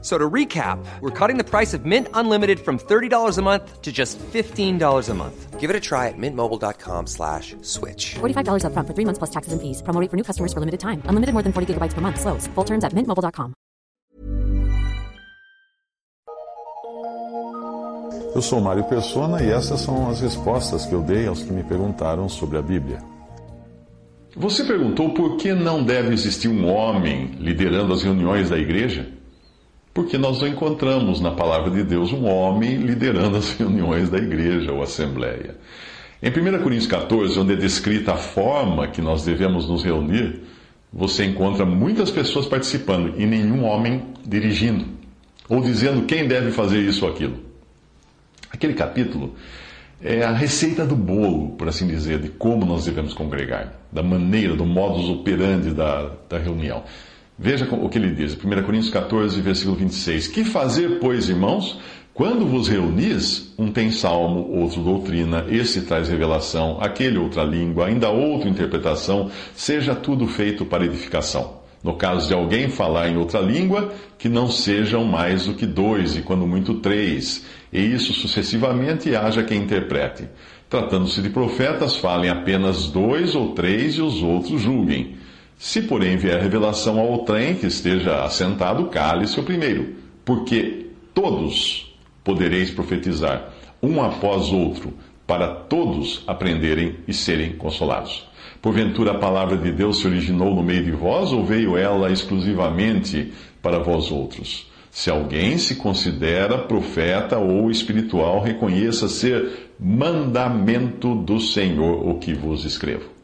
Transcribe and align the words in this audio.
So 0.00 0.16
to 0.16 0.30
recap, 0.30 0.78
we're 1.00 1.10
cutting 1.10 1.38
the 1.38 1.44
price 1.44 1.74
of 1.74 1.84
Mint 1.84 2.06
Unlimited 2.14 2.60
from 2.60 2.78
$30 2.78 3.36
a 3.36 3.42
month 3.42 3.82
to 3.82 3.90
just 3.90 4.16
$15 4.18 5.08
a 5.08 5.14
month. 5.14 5.58
Give 5.58 5.70
it 5.70 5.74
a 5.74 5.80
try 5.80 6.06
at 6.06 6.14
mintmobile.com 6.16 7.08
slash 7.08 7.56
switch. 7.62 8.14
$45 8.20 8.62
upfront 8.62 8.86
for 8.86 8.94
three 8.94 9.04
months 9.04 9.18
plus 9.18 9.30
taxes 9.30 9.52
and 9.52 9.60
fees. 9.60 9.82
Promo 9.82 10.00
rate 10.00 10.08
for 10.08 10.16
new 10.16 10.22
customers 10.22 10.52
for 10.52 10.60
limited 10.60 10.78
time. 10.78 11.02
Unlimited 11.10 11.34
more 11.34 11.42
than 11.42 11.52
40 11.52 11.74
gigabytes 11.74 11.94
per 11.94 12.00
month. 12.00 12.20
Slows. 12.20 12.46
Full 12.54 12.64
terms 12.64 12.84
at 12.84 12.94
mintmobile.com. 12.94 13.54
Eu 18.34 18.42
sou 18.42 18.60
Mário 18.60 18.84
Persona 18.84 19.42
e 19.42 19.50
essas 19.50 19.80
são 19.80 20.08
as 20.08 20.20
respostas 20.20 20.86
que 20.86 20.94
eu 20.94 21.02
dei 21.02 21.26
aos 21.26 21.42
que 21.42 21.52
me 21.52 21.64
perguntaram 21.64 22.28
sobre 22.28 22.56
a 22.56 22.62
Bíblia. 22.62 23.02
Você 24.36 24.62
perguntou 24.62 25.12
por 25.12 25.36
que 25.38 25.52
não 25.52 25.82
deve 25.82 26.12
existir 26.12 26.46
um 26.46 26.68
homem 26.68 27.32
liderando 27.40 27.92
as 27.92 28.04
reuniões 28.04 28.48
da 28.48 28.56
igreja? 28.56 29.17
Porque 29.98 30.16
nós 30.16 30.40
não 30.40 30.46
encontramos 30.46 31.20
na 31.20 31.32
palavra 31.32 31.72
de 31.72 31.82
Deus 31.82 32.12
um 32.12 32.24
homem 32.24 32.76
liderando 32.76 33.36
as 33.36 33.50
reuniões 33.58 34.08
da 34.08 34.16
igreja 34.16 34.70
ou 34.70 34.80
assembleia. 34.80 35.56
Em 36.22 36.30
1 36.30 36.62
Coríntios 36.62 36.86
14, 36.86 37.36
onde 37.36 37.54
é 37.54 37.56
descrita 37.56 38.12
a 38.12 38.16
forma 38.16 38.86
que 38.86 39.02
nós 39.02 39.24
devemos 39.24 39.68
nos 39.68 39.82
reunir, 39.82 40.40
você 40.92 41.24
encontra 41.24 41.66
muitas 41.66 42.12
pessoas 42.12 42.46
participando 42.46 43.20
e 43.20 43.26
nenhum 43.26 43.64
homem 43.64 44.04
dirigindo, 44.24 44.84
ou 45.48 45.60
dizendo 45.60 46.06
quem 46.06 46.28
deve 46.28 46.52
fazer 46.52 46.78
isso 46.78 47.04
ou 47.04 47.10
aquilo. 47.10 47.40
Aquele 48.52 48.74
capítulo 48.74 49.34
é 50.00 50.22
a 50.22 50.30
receita 50.30 50.86
do 50.86 50.94
bolo, 50.94 51.56
por 51.56 51.66
assim 51.66 51.88
dizer, 51.88 52.20
de 52.20 52.28
como 52.28 52.64
nós 52.64 52.84
devemos 52.84 53.14
congregar, 53.14 53.74
da 53.90 54.04
maneira, 54.04 54.54
do 54.54 54.64
modus 54.64 55.08
operandi 55.08 55.72
da, 55.72 56.12
da 56.28 56.38
reunião. 56.38 56.84
Veja 57.38 57.68
o 57.72 57.88
que 57.88 57.98
ele 57.98 58.10
diz, 58.10 58.34
1 58.34 58.62
Coríntios 58.64 58.90
14, 58.90 59.40
versículo 59.40 59.76
26. 59.76 60.26
Que 60.26 60.44
fazer, 60.44 60.98
pois, 60.98 61.28
irmãos? 61.28 61.78
Quando 62.12 62.44
vos 62.44 62.66
reunis, 62.66 63.54
um 63.56 63.70
tem 63.70 63.92
salmo, 63.92 64.50
outro 64.50 64.82
doutrina, 64.82 65.46
esse 65.48 65.82
traz 65.82 66.08
revelação, 66.08 66.78
aquele 66.80 67.16
outra 67.16 67.44
língua, 67.44 67.86
ainda 67.86 68.10
outra 68.10 68.48
interpretação, 68.48 69.30
seja 69.54 69.94
tudo 69.94 70.26
feito 70.26 70.64
para 70.64 70.84
edificação. 70.84 71.58
No 71.80 71.94
caso 71.94 72.26
de 72.26 72.34
alguém 72.34 72.68
falar 72.68 73.08
em 73.08 73.16
outra 73.16 73.38
língua, 73.38 73.92
que 74.18 74.28
não 74.28 74.50
sejam 74.50 75.04
mais 75.04 75.46
do 75.46 75.54
que 75.54 75.64
dois, 75.64 76.16
e 76.16 76.22
quando 76.22 76.44
muito 76.44 76.74
três, 76.80 77.44
e 77.72 77.78
isso 77.78 78.12
sucessivamente 78.12 79.14
haja 79.14 79.44
quem 79.44 79.62
interprete. 79.62 80.24
Tratando-se 80.68 81.22
de 81.22 81.30
profetas, 81.30 81.94
falem 81.94 82.30
apenas 82.30 82.88
dois 82.88 83.36
ou 83.36 83.54
três 83.54 83.94
e 83.94 84.02
os 84.02 84.24
outros 84.24 84.60
julguem. 84.60 85.16
Se, 85.58 85.82
porém, 85.82 86.16
vier 86.16 86.40
revelação 86.40 87.00
ao 87.00 87.08
outrem 87.08 87.56
que 87.56 87.66
esteja 87.66 88.22
assentado, 88.22 88.86
cale-se 88.86 89.40
o 89.40 89.42
primeiro, 89.42 89.96
porque 90.24 90.86
todos 91.12 91.92
podereis 92.22 92.70
profetizar, 92.70 93.52
um 93.82 94.00
após 94.00 94.52
outro, 94.52 94.94
para 95.26 95.48
todos 95.48 96.22
aprenderem 96.28 96.98
e 97.08 97.12
serem 97.12 97.54
consolados. 97.54 98.24
Porventura 98.62 99.12
a 99.12 99.18
palavra 99.18 99.56
de 99.56 99.72
Deus 99.72 99.98
se 99.98 100.06
originou 100.06 100.54
no 100.54 100.62
meio 100.62 100.84
de 100.84 100.92
vós, 100.92 101.32
ou 101.32 101.44
veio 101.44 101.76
ela 101.76 102.10
exclusivamente 102.12 103.32
para 103.60 103.80
vós 103.80 104.12
outros? 104.12 104.70
Se 104.92 105.10
alguém 105.10 105.58
se 105.58 105.74
considera 105.74 106.56
profeta 106.56 107.36
ou 107.36 107.68
espiritual, 107.68 108.40
reconheça 108.40 109.08
ser 109.08 109.70
mandamento 109.78 111.16
do 111.16 111.40
Senhor 111.40 112.08
o 112.08 112.18
que 112.18 112.32
vos 112.32 112.64
escrevo. 112.64 113.17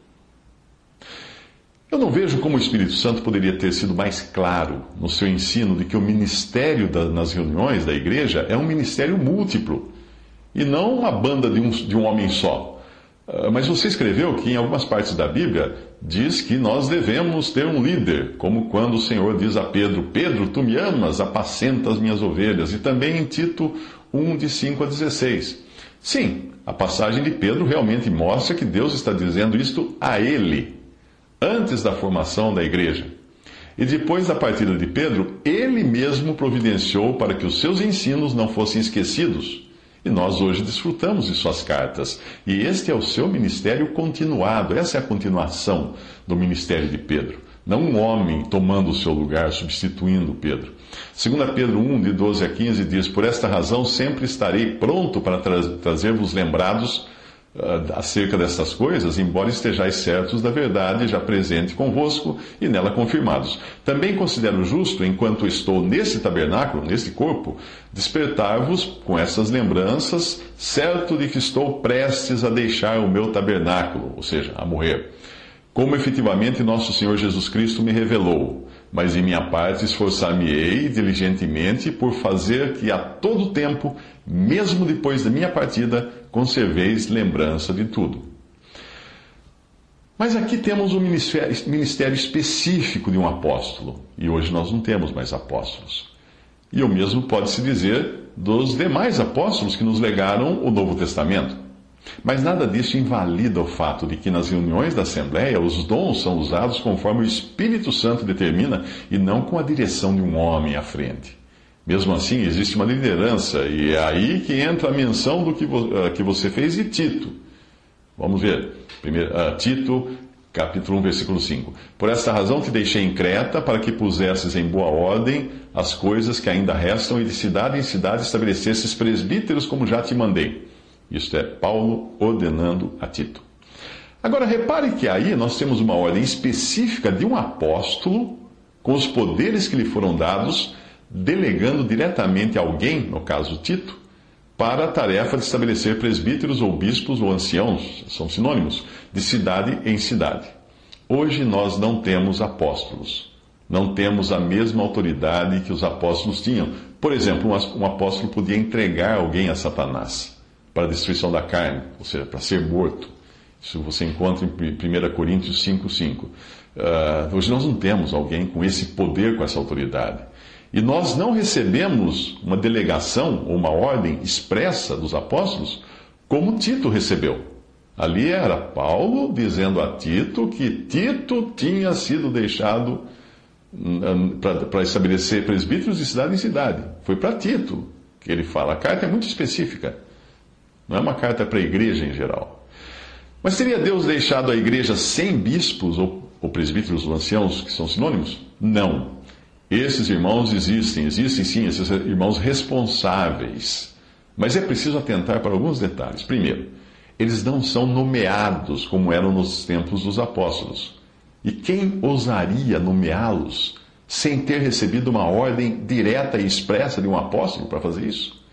Eu 1.95 1.99
não 1.99 2.11
vejo 2.11 2.39
como 2.39 2.57
o 2.57 2.59
Espírito 2.59 2.91
Santo 2.91 3.21
poderia 3.21 3.57
ter 3.57 3.71
sido 3.71 3.95
mais 3.95 4.19
claro 4.19 4.81
no 4.99 5.07
seu 5.07 5.29
ensino 5.29 5.77
de 5.77 5.85
que 5.85 5.95
o 5.95 6.01
ministério 6.01 6.89
da, 6.89 7.05
nas 7.05 7.31
reuniões 7.31 7.85
da 7.85 7.93
igreja 7.93 8.45
é 8.49 8.57
um 8.57 8.65
ministério 8.65 9.17
múltiplo 9.17 9.93
e 10.53 10.65
não 10.65 10.99
uma 10.99 11.09
banda 11.09 11.49
de 11.49 11.57
um, 11.57 11.69
de 11.69 11.95
um 11.95 12.03
homem 12.03 12.27
só. 12.27 12.83
Uh, 13.25 13.49
mas 13.49 13.69
você 13.69 13.87
escreveu 13.87 14.33
que 14.35 14.51
em 14.51 14.57
algumas 14.57 14.83
partes 14.83 15.15
da 15.15 15.25
Bíblia 15.25 15.73
diz 16.01 16.41
que 16.41 16.55
nós 16.57 16.89
devemos 16.89 17.51
ter 17.51 17.65
um 17.65 17.81
líder, 17.81 18.35
como 18.37 18.65
quando 18.69 18.95
o 18.95 19.01
Senhor 19.01 19.37
diz 19.37 19.55
a 19.55 19.63
Pedro: 19.63 20.09
Pedro, 20.11 20.49
tu 20.49 20.61
me 20.61 20.75
amas, 20.75 21.21
apacenta 21.21 21.89
as 21.89 21.97
minhas 21.97 22.21
ovelhas, 22.21 22.73
e 22.73 22.79
também 22.79 23.19
em 23.19 23.23
Tito 23.23 23.73
1, 24.13 24.35
de 24.35 24.49
5 24.49 24.83
a 24.83 24.87
16. 24.87 25.63
Sim, 26.01 26.51
a 26.65 26.73
passagem 26.73 27.23
de 27.23 27.31
Pedro 27.31 27.65
realmente 27.65 28.09
mostra 28.09 28.53
que 28.53 28.65
Deus 28.65 28.93
está 28.93 29.13
dizendo 29.13 29.55
isto 29.55 29.95
a 30.01 30.19
ele 30.19 30.74
antes 31.45 31.83
da 31.83 31.93
formação 31.93 32.53
da 32.53 32.63
igreja. 32.63 33.05
E 33.77 33.85
depois 33.85 34.27
da 34.27 34.35
partida 34.35 34.75
de 34.75 34.87
Pedro, 34.87 35.39
ele 35.43 35.83
mesmo 35.83 36.33
providenciou 36.33 37.15
para 37.15 37.33
que 37.33 37.45
os 37.45 37.59
seus 37.59 37.81
ensinos 37.81 38.33
não 38.33 38.47
fossem 38.47 38.79
esquecidos. 38.79 39.63
E 40.03 40.09
nós 40.09 40.39
hoje 40.39 40.61
desfrutamos 40.61 41.27
de 41.27 41.33
suas 41.33 41.61
cartas. 41.61 42.21
E 42.47 42.61
este 42.61 42.89
é 42.89 42.93
o 42.93 43.01
seu 43.01 43.27
ministério 43.27 43.87
continuado, 43.87 44.77
essa 44.77 44.97
é 44.97 44.99
a 44.99 45.03
continuação 45.03 45.93
do 46.27 46.35
ministério 46.35 46.87
de 46.87 46.97
Pedro. 46.97 47.39
Não 47.65 47.81
um 47.81 47.99
homem 47.99 48.43
tomando 48.43 48.91
o 48.91 48.95
seu 48.95 49.11
lugar, 49.11 49.51
substituindo 49.51 50.35
Pedro. 50.35 50.73
2 51.21 51.51
Pedro 51.51 51.79
1, 51.79 52.01
de 52.01 52.13
12 52.13 52.45
a 52.45 52.49
15, 52.49 52.85
diz: 52.85 53.07
Por 53.07 53.25
esta 53.25 53.47
razão 53.47 53.83
sempre 53.83 54.25
estarei 54.25 54.75
pronto 54.75 55.19
para 55.19 55.39
tra 55.39 55.61
trazer-vos 55.81 56.31
lembrados 56.31 57.07
acerca 57.95 58.37
destas 58.37 58.73
coisas, 58.73 59.17
embora 59.17 59.49
estejais 59.49 59.95
certos 59.95 60.41
da 60.41 60.49
verdade 60.49 61.07
já 61.07 61.19
presente 61.19 61.73
convosco 61.73 62.37
e 62.59 62.67
nela 62.67 62.91
confirmados. 62.91 63.59
Também 63.83 64.15
considero 64.15 64.63
justo, 64.65 65.05
enquanto 65.05 65.47
estou 65.47 65.81
nesse 65.81 66.19
tabernáculo, 66.19 66.85
neste 66.85 67.11
corpo, 67.11 67.57
despertar-vos 67.93 68.83
com 69.05 69.17
essas 69.17 69.49
lembranças, 69.49 70.41
certo 70.57 71.17
de 71.17 71.29
que 71.29 71.37
estou 71.37 71.79
prestes 71.79 72.43
a 72.43 72.49
deixar 72.49 72.99
o 72.99 73.09
meu 73.09 73.31
tabernáculo, 73.31 74.13
ou 74.17 74.23
seja, 74.23 74.51
a 74.57 74.65
morrer. 74.65 75.11
Como 75.73 75.95
efetivamente 75.95 76.63
nosso 76.63 76.91
Senhor 76.93 77.15
Jesus 77.17 77.47
Cristo 77.47 77.81
me 77.81 77.91
revelou, 77.91 78.64
mas 78.95 79.13
em 79.13 79.21
minha 79.21 79.49
parte 79.49 79.83
esforçar-me-ei 79.83 80.87
diligentemente 80.87 81.91
por 81.91 82.13
fazer 82.13 82.77
que 82.77 82.89
a 82.89 82.97
todo 82.97 83.51
tempo, 83.51 83.93
mesmo 84.25 84.85
depois 84.85 85.25
da 85.25 85.29
minha 85.29 85.49
partida, 85.49 86.09
conserveis 86.31 87.09
lembrança 87.09 87.73
de 87.73 87.83
tudo. 87.83 88.23
Mas 90.17 90.33
aqui 90.33 90.57
temos 90.57 90.93
um 90.93 91.01
ministério, 91.01 92.15
específico 92.15 93.11
de 93.11 93.17
um 93.17 93.27
apóstolo, 93.27 93.99
e 94.17 94.29
hoje 94.29 94.49
nós 94.49 94.71
não 94.71 94.79
temos 94.79 95.11
mais 95.11 95.33
apóstolos. 95.33 96.15
E 96.71 96.81
o 96.81 96.87
mesmo 96.87 97.23
pode-se 97.23 97.61
dizer 97.61 98.29
dos 98.37 98.77
demais 98.77 99.19
apóstolos 99.19 99.75
que 99.75 99.83
nos 99.83 99.99
legaram 99.99 100.63
o 100.63 100.71
Novo 100.71 100.95
Testamento. 100.95 101.57
Mas 102.23 102.43
nada 102.43 102.67
disso 102.67 102.97
invalida 102.97 103.61
o 103.61 103.67
fato 103.67 104.05
de 104.05 104.17
que 104.17 104.29
nas 104.31 104.49
reuniões 104.49 104.93
da 104.93 105.01
Assembleia 105.01 105.59
os 105.59 105.83
dons 105.83 106.21
são 106.21 106.37
usados 106.37 106.79
conforme 106.79 107.21
o 107.21 107.27
Espírito 107.27 107.91
Santo 107.91 108.25
determina 108.25 108.85
e 109.09 109.17
não 109.17 109.41
com 109.41 109.57
a 109.57 109.63
direção 109.63 110.15
de 110.15 110.21
um 110.21 110.35
homem 110.35 110.75
à 110.75 110.81
frente. 110.81 111.37
Mesmo 111.85 112.13
assim, 112.15 112.41
existe 112.41 112.75
uma 112.75 112.85
liderança 112.85 113.59
e 113.67 113.93
é 113.93 114.03
aí 114.03 114.39
que 114.39 114.53
entra 114.53 114.89
a 114.89 114.91
menção 114.91 115.43
do 115.43 115.53
que, 115.53 115.65
uh, 115.65 116.11
que 116.15 116.23
você 116.23 116.49
fez 116.49 116.73
de 116.73 116.85
Tito. 116.85 117.31
Vamos 118.17 118.41
ver. 118.41 118.71
Primeiro, 119.01 119.31
uh, 119.31 119.55
Tito, 119.55 120.09
capítulo 120.51 120.97
1, 120.97 121.01
versículo 121.03 121.39
5. 121.39 121.73
Por 121.95 122.09
esta 122.09 122.31
razão 122.31 122.59
te 122.59 122.71
deixei 122.71 123.03
em 123.03 123.13
Creta, 123.13 123.61
para 123.61 123.77
que 123.77 123.91
pusesses 123.91 124.55
em 124.55 124.65
boa 124.65 124.87
ordem 124.87 125.51
as 125.75 125.93
coisas 125.93 126.39
que 126.39 126.49
ainda 126.49 126.73
restam 126.73 127.21
e 127.21 127.25
de 127.25 127.33
cidade 127.33 127.77
em 127.77 127.83
cidade 127.83 128.23
estabelecesses 128.23 128.95
presbíteros 128.95 129.67
como 129.67 129.85
já 129.85 130.01
te 130.01 130.15
mandei. 130.15 130.67
Isto 131.09 131.37
é 131.37 131.43
Paulo 131.43 132.13
ordenando 132.19 132.93
a 132.99 133.07
Tito. 133.07 133.41
Agora, 134.21 134.45
repare 134.45 134.93
que 134.93 135.07
aí 135.07 135.35
nós 135.35 135.57
temos 135.57 135.79
uma 135.79 135.93
ordem 135.93 136.23
específica 136.23 137.11
de 137.11 137.23
um 137.25 137.35
apóstolo, 137.35 138.39
com 138.81 138.93
os 138.93 139.05
poderes 139.05 139.67
que 139.67 139.75
lhe 139.75 139.85
foram 139.85 140.15
dados, 140.15 140.73
delegando 141.09 141.83
diretamente 141.83 142.57
alguém, 142.57 143.01
no 143.01 143.21
caso 143.21 143.57
Tito, 143.57 143.99
para 144.57 144.85
a 144.85 144.91
tarefa 144.91 145.37
de 145.37 145.43
estabelecer 145.43 145.99
presbíteros 145.99 146.61
ou 146.61 146.75
bispos 146.75 147.21
ou 147.21 147.31
anciãos, 147.31 148.03
são 148.07 148.27
sinônimos, 148.27 148.83
de 149.13 149.21
cidade 149.21 149.77
em 149.87 149.97
cidade. 149.97 150.47
Hoje 151.07 151.43
nós 151.43 151.77
não 151.77 152.01
temos 152.01 152.41
apóstolos. 152.41 153.31
Não 153.69 153.93
temos 153.93 154.31
a 154.31 154.39
mesma 154.39 154.81
autoridade 154.81 155.61
que 155.61 155.73
os 155.73 155.83
apóstolos 155.83 156.41
tinham. 156.41 156.69
Por 156.99 157.11
exemplo, 157.11 157.51
um 157.75 157.85
apóstolo 157.85 158.29
podia 158.29 158.55
entregar 158.55 159.17
alguém 159.17 159.49
a 159.49 159.55
Satanás 159.55 160.34
para 160.75 160.83
a 160.83 160.89
destruição 160.89 161.31
da 161.31 161.41
carne, 161.41 161.83
ou 161.97 162.03
seja, 162.03 162.25
para 162.25 162.41
ser 162.41 162.59
morto. 162.59 163.07
Isso 163.61 163.79
você 163.79 164.03
encontra 164.03 164.45
em 164.45 164.49
1 164.49 165.13
Coríntios 165.15 165.65
5,5. 165.65 166.25
Uh, 166.25 166.29
hoje 167.33 167.49
nós 167.49 167.63
não 167.63 167.75
temos 167.75 168.13
alguém 168.13 168.45
com 168.45 168.61
esse 168.61 168.87
poder, 168.87 169.37
com 169.37 169.43
essa 169.45 169.57
autoridade. 169.57 170.21
E 170.73 170.81
nós 170.81 171.15
não 171.15 171.31
recebemos 171.31 172.37
uma 172.43 172.57
delegação 172.57 173.45
ou 173.47 173.55
uma 173.55 173.69
ordem 173.69 174.19
expressa 174.21 174.97
dos 174.97 175.15
apóstolos 175.15 175.81
como 176.27 176.59
Tito 176.59 176.89
recebeu. 176.89 177.39
Ali 177.97 178.29
era 178.29 178.57
Paulo 178.57 179.31
dizendo 179.31 179.79
a 179.79 179.95
Tito 179.95 180.49
que 180.49 180.69
Tito 180.69 181.53
tinha 181.55 181.93
sido 181.93 182.29
deixado 182.29 183.05
hum, 183.73 184.37
para 184.69 184.83
estabelecer 184.83 185.45
presbíteros 185.45 185.99
de 185.99 186.05
cidade 186.05 186.33
em 186.33 186.37
cidade. 186.37 186.83
Foi 187.03 187.15
para 187.15 187.31
Tito 187.37 187.87
que 188.19 188.29
ele 188.29 188.43
fala. 188.43 188.73
A 188.73 188.75
carta 188.75 189.05
é 189.05 189.09
muito 189.09 189.25
específica. 189.25 190.03
Não 190.87 190.97
é 190.97 190.99
uma 190.99 191.15
carta 191.15 191.45
para 191.45 191.59
a 191.59 191.61
igreja 191.61 192.05
em 192.05 192.13
geral. 192.13 192.67
Mas 193.41 193.57
teria 193.57 193.77
Deus 193.77 194.05
deixado 194.05 194.51
a 194.51 194.55
igreja 194.55 194.95
sem 194.95 195.37
bispos 195.37 195.97
ou, 195.97 196.29
ou 196.41 196.49
presbíteros 196.49 197.05
ou 197.05 197.13
anciãos, 197.13 197.61
que 197.61 197.71
são 197.71 197.87
sinônimos? 197.87 198.39
Não. 198.59 199.15
Esses 199.69 200.09
irmãos 200.09 200.53
existem, 200.53 201.05
existem 201.05 201.43
sim, 201.43 201.67
esses 201.67 201.89
irmãos 201.89 202.37
responsáveis. 202.37 203.95
Mas 204.37 204.55
é 204.55 204.61
preciso 204.61 204.97
atentar 204.97 205.39
para 205.41 205.51
alguns 205.51 205.79
detalhes. 205.79 206.23
Primeiro, 206.23 206.69
eles 207.17 207.43
não 207.43 207.61
são 207.61 207.85
nomeados 207.85 208.85
como 208.85 209.11
eram 209.11 209.31
nos 209.31 209.65
tempos 209.65 210.03
dos 210.03 210.19
apóstolos. 210.19 210.99
E 211.43 211.51
quem 211.51 211.99
ousaria 212.01 212.79
nomeá-los 212.79 213.75
sem 214.07 214.39
ter 214.39 214.59
recebido 214.59 215.09
uma 215.09 215.25
ordem 215.25 215.85
direta 215.85 216.39
e 216.39 216.45
expressa 216.45 217.01
de 217.01 217.07
um 217.07 217.17
apóstolo 217.17 217.67
para 217.67 217.79
fazer 217.79 218.07
isso? 218.07 218.44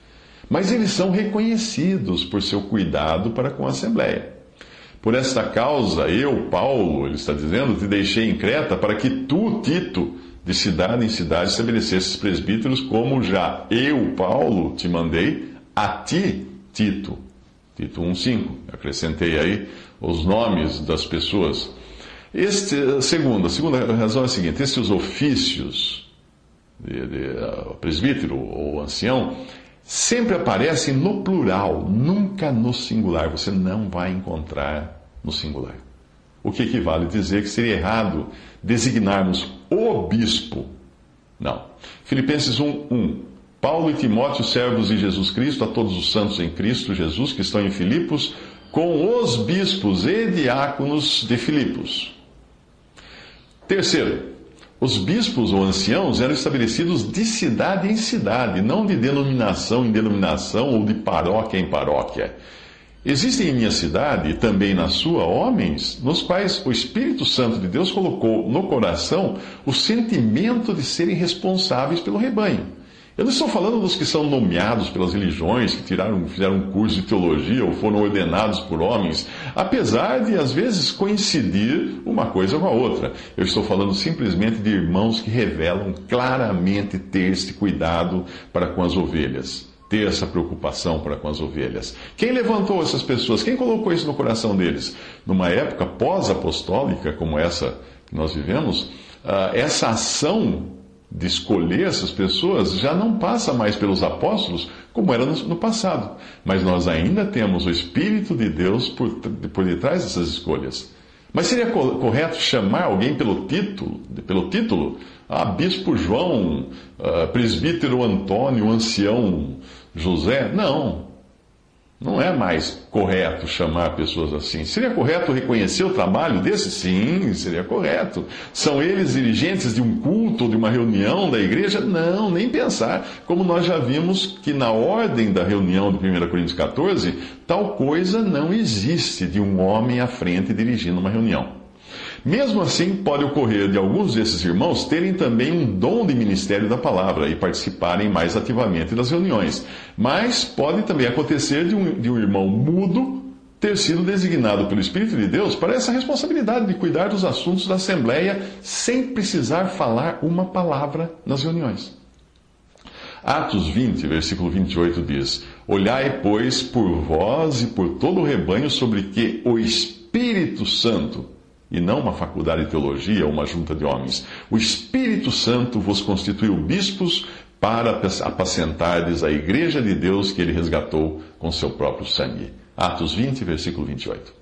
Mas 0.53 0.71
eles 0.71 0.91
são 0.91 1.11
reconhecidos 1.11 2.27
por 2.27 2.43
seu 2.43 2.61
cuidado 2.61 3.31
para 3.31 3.49
com 3.49 3.67
a 3.67 3.71
Assembleia. 3.71 4.35
Por 5.01 5.15
esta 5.15 5.45
causa, 5.45 6.09
eu, 6.09 6.51
Paulo, 6.51 7.07
ele 7.07 7.15
está 7.15 7.33
dizendo, 7.33 7.75
te 7.79 7.87
deixei 7.87 8.29
em 8.29 8.37
Creta 8.37 8.77
para 8.77 8.95
que 8.97 9.09
tu, 9.09 9.63
Tito, 9.63 10.15
de 10.45 10.53
cidade 10.53 11.07
em 11.07 11.09
cidade 11.09 11.53
estabelecesses 11.53 12.17
presbíteros, 12.17 12.83
como 12.83 13.23
já 13.23 13.65
eu, 13.71 14.13
Paulo, 14.15 14.77
te 14.77 14.87
mandei, 14.91 15.55
a 15.75 15.89
ti, 15.89 16.47
Tito. 16.71 17.19
Tito 17.75 18.03
1,5. 18.03 18.49
Acrescentei 18.71 19.39
aí 19.39 19.69
os 20.03 20.23
nomes 20.23 20.81
das 20.81 21.07
pessoas. 21.07 21.71
Este, 22.35 23.01
segundo, 23.01 23.47
a 23.47 23.51
segunda 23.51 23.87
razão 23.95 24.21
é 24.21 24.25
a 24.27 24.29
seguinte: 24.29 24.63
estes 24.63 24.91
ofícios 24.91 26.13
de, 26.79 27.07
de 27.07 27.27
uh, 27.39 27.75
presbítero 27.81 28.37
ou 28.39 28.83
ancião 28.83 29.35
sempre 29.85 30.35
aparecem 30.35 30.95
no 30.95 31.23
plural, 31.23 31.89
nunca 31.89 32.53
no 32.53 32.73
singular. 32.73 33.29
Você 33.31 33.51
não 33.51 33.89
vai 33.89 34.13
encontrar 34.13 35.03
no 35.23 35.33
singular. 35.33 35.75
O 36.43 36.51
que 36.51 36.63
equivale 36.63 37.07
a 37.07 37.09
dizer 37.09 37.43
que 37.43 37.49
seria 37.49 37.77
errado 37.77 38.29
designarmos 38.63 39.53
o 39.71 40.03
bispo. 40.03 40.67
Não. 41.39 41.67
Filipenses 42.05 42.59
1, 42.59 42.87
1. 42.91 43.23
Paulo 43.61 43.91
e 43.91 43.95
Timóteo, 43.95 44.45
servos 44.45 44.89
de 44.89 44.99
Jesus 44.99 45.31
Cristo, 45.31 45.63
a 45.63 45.69
todos 45.69 45.97
os 45.97 46.11
santos 46.11 46.41
em 46.41 46.51
Cristo 46.51 46.95
Jesus 46.95 47.33
que 47.33 47.43
estão 47.43 47.65
em 47.65 47.71
Filipos, 47.71 48.35
com 48.73 49.21
os 49.21 49.37
bispos 49.37 50.05
e 50.05 50.31
diáconos 50.31 51.25
de 51.29 51.37
Filipos. 51.37 52.13
Terceiro, 53.69 54.33
os 54.83 54.99
bispos 54.99 55.53
ou 55.53 55.63
anciãos 55.63 56.21
eram 56.21 56.35
estabelecidos 56.35 57.09
de 57.09 57.25
cidade 57.25 57.87
em 57.87 57.95
cidade, 57.95 58.61
não 58.61 58.85
de 58.85 58.97
denominação 58.97 59.87
em 59.87 59.93
denominação 59.93 60.71
ou 60.71 60.85
de 60.85 60.93
paróquia 60.93 61.57
em 61.57 61.71
paróquia. 61.71 62.35
Existem 63.05 63.51
em 63.51 63.55
minha 63.55 63.71
cidade 63.71 64.31
e 64.31 64.35
também 64.35 64.75
na 64.75 64.89
sua 64.89 65.25
homens 65.25 66.01
nos 66.03 66.21
quais 66.21 66.67
o 66.67 66.73
Espírito 66.73 67.25
Santo 67.25 67.61
de 67.61 67.69
Deus 67.69 67.93
colocou 67.93 68.51
no 68.51 68.65
coração 68.65 69.37
o 69.65 69.73
sentimento 69.73 70.75
de 70.75 70.83
serem 70.83 71.15
responsáveis 71.15 72.01
pelo 72.01 72.19
rebanho. 72.19 72.67
Eu 73.17 73.25
não 73.25 73.31
estou 73.31 73.47
falando 73.47 73.79
dos 73.79 73.95
que 73.95 74.07
são 74.07 74.25
nomeados 74.25 74.89
pelas 74.89 75.13
religiões, 75.13 75.75
que 75.75 75.83
tiraram, 75.83 76.27
fizeram 76.27 76.57
um 76.57 76.73
curso 76.73 76.97
de 76.97 77.03
teologia 77.03 77.65
ou 77.65 77.73
foram 77.73 78.03
ordenados 78.03 78.59
por 78.59 78.81
homens, 78.81 79.29
apesar 79.55 80.25
de 80.25 80.37
às 80.37 80.53
vezes 80.53 80.91
coincidir 80.91 82.01
uma 82.05 82.27
coisa 82.27 82.59
com 82.59 82.67
a 82.67 82.71
outra. 82.71 83.13
Eu 83.37 83.45
estou 83.45 83.63
falando 83.65 83.95
simplesmente 83.95 84.57
de 84.57 84.71
irmãos 84.71 85.21
que 85.21 85.31
revelam 85.31 85.95
claramente 86.09 86.99
ter 86.99 87.33
este 87.33 87.53
cuidado 87.53 88.25
para 88.53 88.69
com 88.69 88.83
as 88.83 88.97
ovelhas 88.97 89.71
ter 89.93 90.09
essa 90.09 90.27
preocupação 90.27 91.01
para 91.01 91.17
com 91.17 91.29
as 91.29 91.39
ovelhas. 91.39 91.95
Quem 92.17 92.33
levantou 92.33 92.83
essas 92.83 93.03
pessoas? 93.03 93.43
Quem 93.43 93.59
colocou 93.59 93.93
isso 93.93 94.07
no 94.07 94.15
coração 94.15 94.57
deles? 94.57 94.97
Numa 95.27 95.51
época 95.51 95.85
pós-apostólica 95.85 97.13
como 97.13 97.39
essa 97.39 97.79
que 98.07 98.15
nós 98.15 98.35
vivemos, 98.35 98.89
ah, 99.23 99.51
essa 99.53 99.91
ação 99.91 100.82
de 101.15 101.27
escolher 101.27 101.87
essas 101.87 102.11
pessoas 102.11 102.79
já 102.79 102.95
não 102.95 103.19
passa 103.19 103.53
mais 103.53 103.77
pelos 103.77 104.03
apóstolos 104.03 104.71
como 104.93 105.13
era 105.13 105.27
no 105.27 105.57
passado. 105.57 106.17
Mas 106.45 106.65
nós 106.65 106.89
ainda 106.89 107.27
temos 107.27 107.67
o 107.67 107.71
Espírito 107.71 108.35
de 108.35 108.49
Deus 108.49 108.89
por, 108.89 109.11
por 109.11 109.65
detrás 109.65 110.03
dessas 110.03 110.29
escolhas. 110.29 110.91
Mas 111.33 111.47
seria 111.47 111.67
correto 111.67 112.37
chamar 112.37 112.85
alguém 112.85 113.15
pelo 113.15 113.47
título, 113.47 114.01
pelo 114.27 114.49
título? 114.51 114.99
Ah, 115.29 115.47
Bispo 115.47 115.97
João, 115.97 116.67
ah, 116.99 117.27
Presbítero 117.27 118.03
Antônio, 118.03 118.71
Ancião 118.71 119.57
José? 119.95 120.51
Não. 120.53 121.12
Não 122.03 122.21
é 122.21 122.33
mais 122.37 122.83
correto 122.91 123.47
chamar 123.47 123.95
pessoas 123.95 124.33
assim. 124.35 124.65
Seria 124.65 124.91
correto 124.91 125.33
reconhecer 125.33 125.85
o 125.85 125.91
trabalho 125.91 126.41
desse? 126.41 126.71
Sim, 126.71 127.33
seria 127.33 127.63
correto. 127.63 128.25
São 128.53 128.83
eles 128.83 129.13
dirigentes 129.13 129.75
de 129.75 129.81
um 129.81 130.01
culto, 130.01 130.49
de 130.49 130.57
uma 130.57 130.69
reunião 130.69 131.31
da 131.31 131.39
igreja? 131.39 131.81
Não, 131.81 132.29
nem 132.31 132.49
pensar. 132.49 133.07
Como 133.25 133.45
nós 133.45 133.65
já 133.65 133.79
vimos 133.79 134.39
que 134.43 134.53
na 134.53 134.73
ordem 134.73 135.33
da 135.33 135.45
reunião 135.45 135.93
de 135.93 135.99
1 136.05 136.29
Coríntios 136.29 136.55
14, 136.55 137.15
tal 137.47 137.77
coisa 137.77 138.21
não 138.21 138.53
existe 138.53 139.25
de 139.27 139.41
um 139.41 139.61
homem 139.61 140.01
à 140.01 140.09
frente 140.09 140.53
dirigindo 140.53 140.99
uma 140.99 141.11
reunião. 141.11 141.62
Mesmo 142.25 142.61
assim, 142.61 142.97
pode 142.97 143.25
ocorrer 143.25 143.69
de 143.69 143.77
alguns 143.77 144.15
desses 144.15 144.45
irmãos 144.45 144.85
terem 144.85 145.13
também 145.13 145.51
um 145.51 145.67
dom 145.77 146.07
de 146.07 146.15
ministério 146.15 146.69
da 146.69 146.77
palavra 146.77 147.29
e 147.29 147.35
participarem 147.35 148.09
mais 148.09 148.37
ativamente 148.37 148.95
das 148.95 149.11
reuniões. 149.11 149.67
Mas 149.97 150.45
pode 150.45 150.83
também 150.83 151.07
acontecer 151.07 151.67
de 151.67 151.75
um, 151.75 152.01
de 152.01 152.09
um 152.09 152.17
irmão 152.17 152.47
mudo 152.47 153.23
ter 153.59 153.77
sido 153.77 154.03
designado 154.03 154.67
pelo 154.67 154.81
Espírito 154.81 155.17
de 155.17 155.27
Deus 155.27 155.57
para 155.57 155.75
essa 155.75 155.91
responsabilidade 155.91 156.67
de 156.67 156.75
cuidar 156.75 157.09
dos 157.09 157.25
assuntos 157.25 157.67
da 157.67 157.75
Assembleia 157.75 158.41
sem 158.61 159.09
precisar 159.09 159.67
falar 159.67 160.21
uma 160.23 160.47
palavra 160.47 161.13
nas 161.27 161.43
reuniões. 161.43 161.97
Atos 163.23 163.69
20, 163.69 164.07
versículo 164.07 164.51
28 164.51 165.03
diz: 165.03 165.45
Olhai, 165.67 166.21
pois, 166.23 166.63
por 166.63 166.89
vós 167.03 167.63
e 167.63 167.67
por 167.69 167.91
todo 168.01 168.21
o 168.21 168.25
rebanho 168.25 168.69
sobre 168.69 169.05
que 169.05 169.43
o 169.45 169.59
Espírito 169.59 170.67
Santo 170.67 171.27
e 171.73 171.81
não 171.81 172.01
uma 172.01 172.13
faculdade 172.13 172.67
de 172.67 172.71
teologia 172.71 173.25
ou 173.25 173.33
uma 173.33 173.47
junta 173.47 173.75
de 173.75 173.85
homens. 173.85 174.27
O 174.51 174.59
Espírito 174.59 175.31
Santo 175.33 175.81
vos 175.81 176.03
constituiu 176.03 176.55
bispos 176.55 177.27
para 177.59 178.01
apacentardes 178.23 179.25
a 179.25 179.31
igreja 179.31 179.81
de 179.81 179.95
Deus 179.95 180.31
que 180.31 180.43
ele 180.43 180.53
resgatou 180.53 181.23
com 181.39 181.51
seu 181.51 181.71
próprio 181.71 182.07
sangue. 182.07 182.53
Atos 182.77 183.15
20, 183.15 183.43
versículo 183.45 183.87
28. 183.87 184.42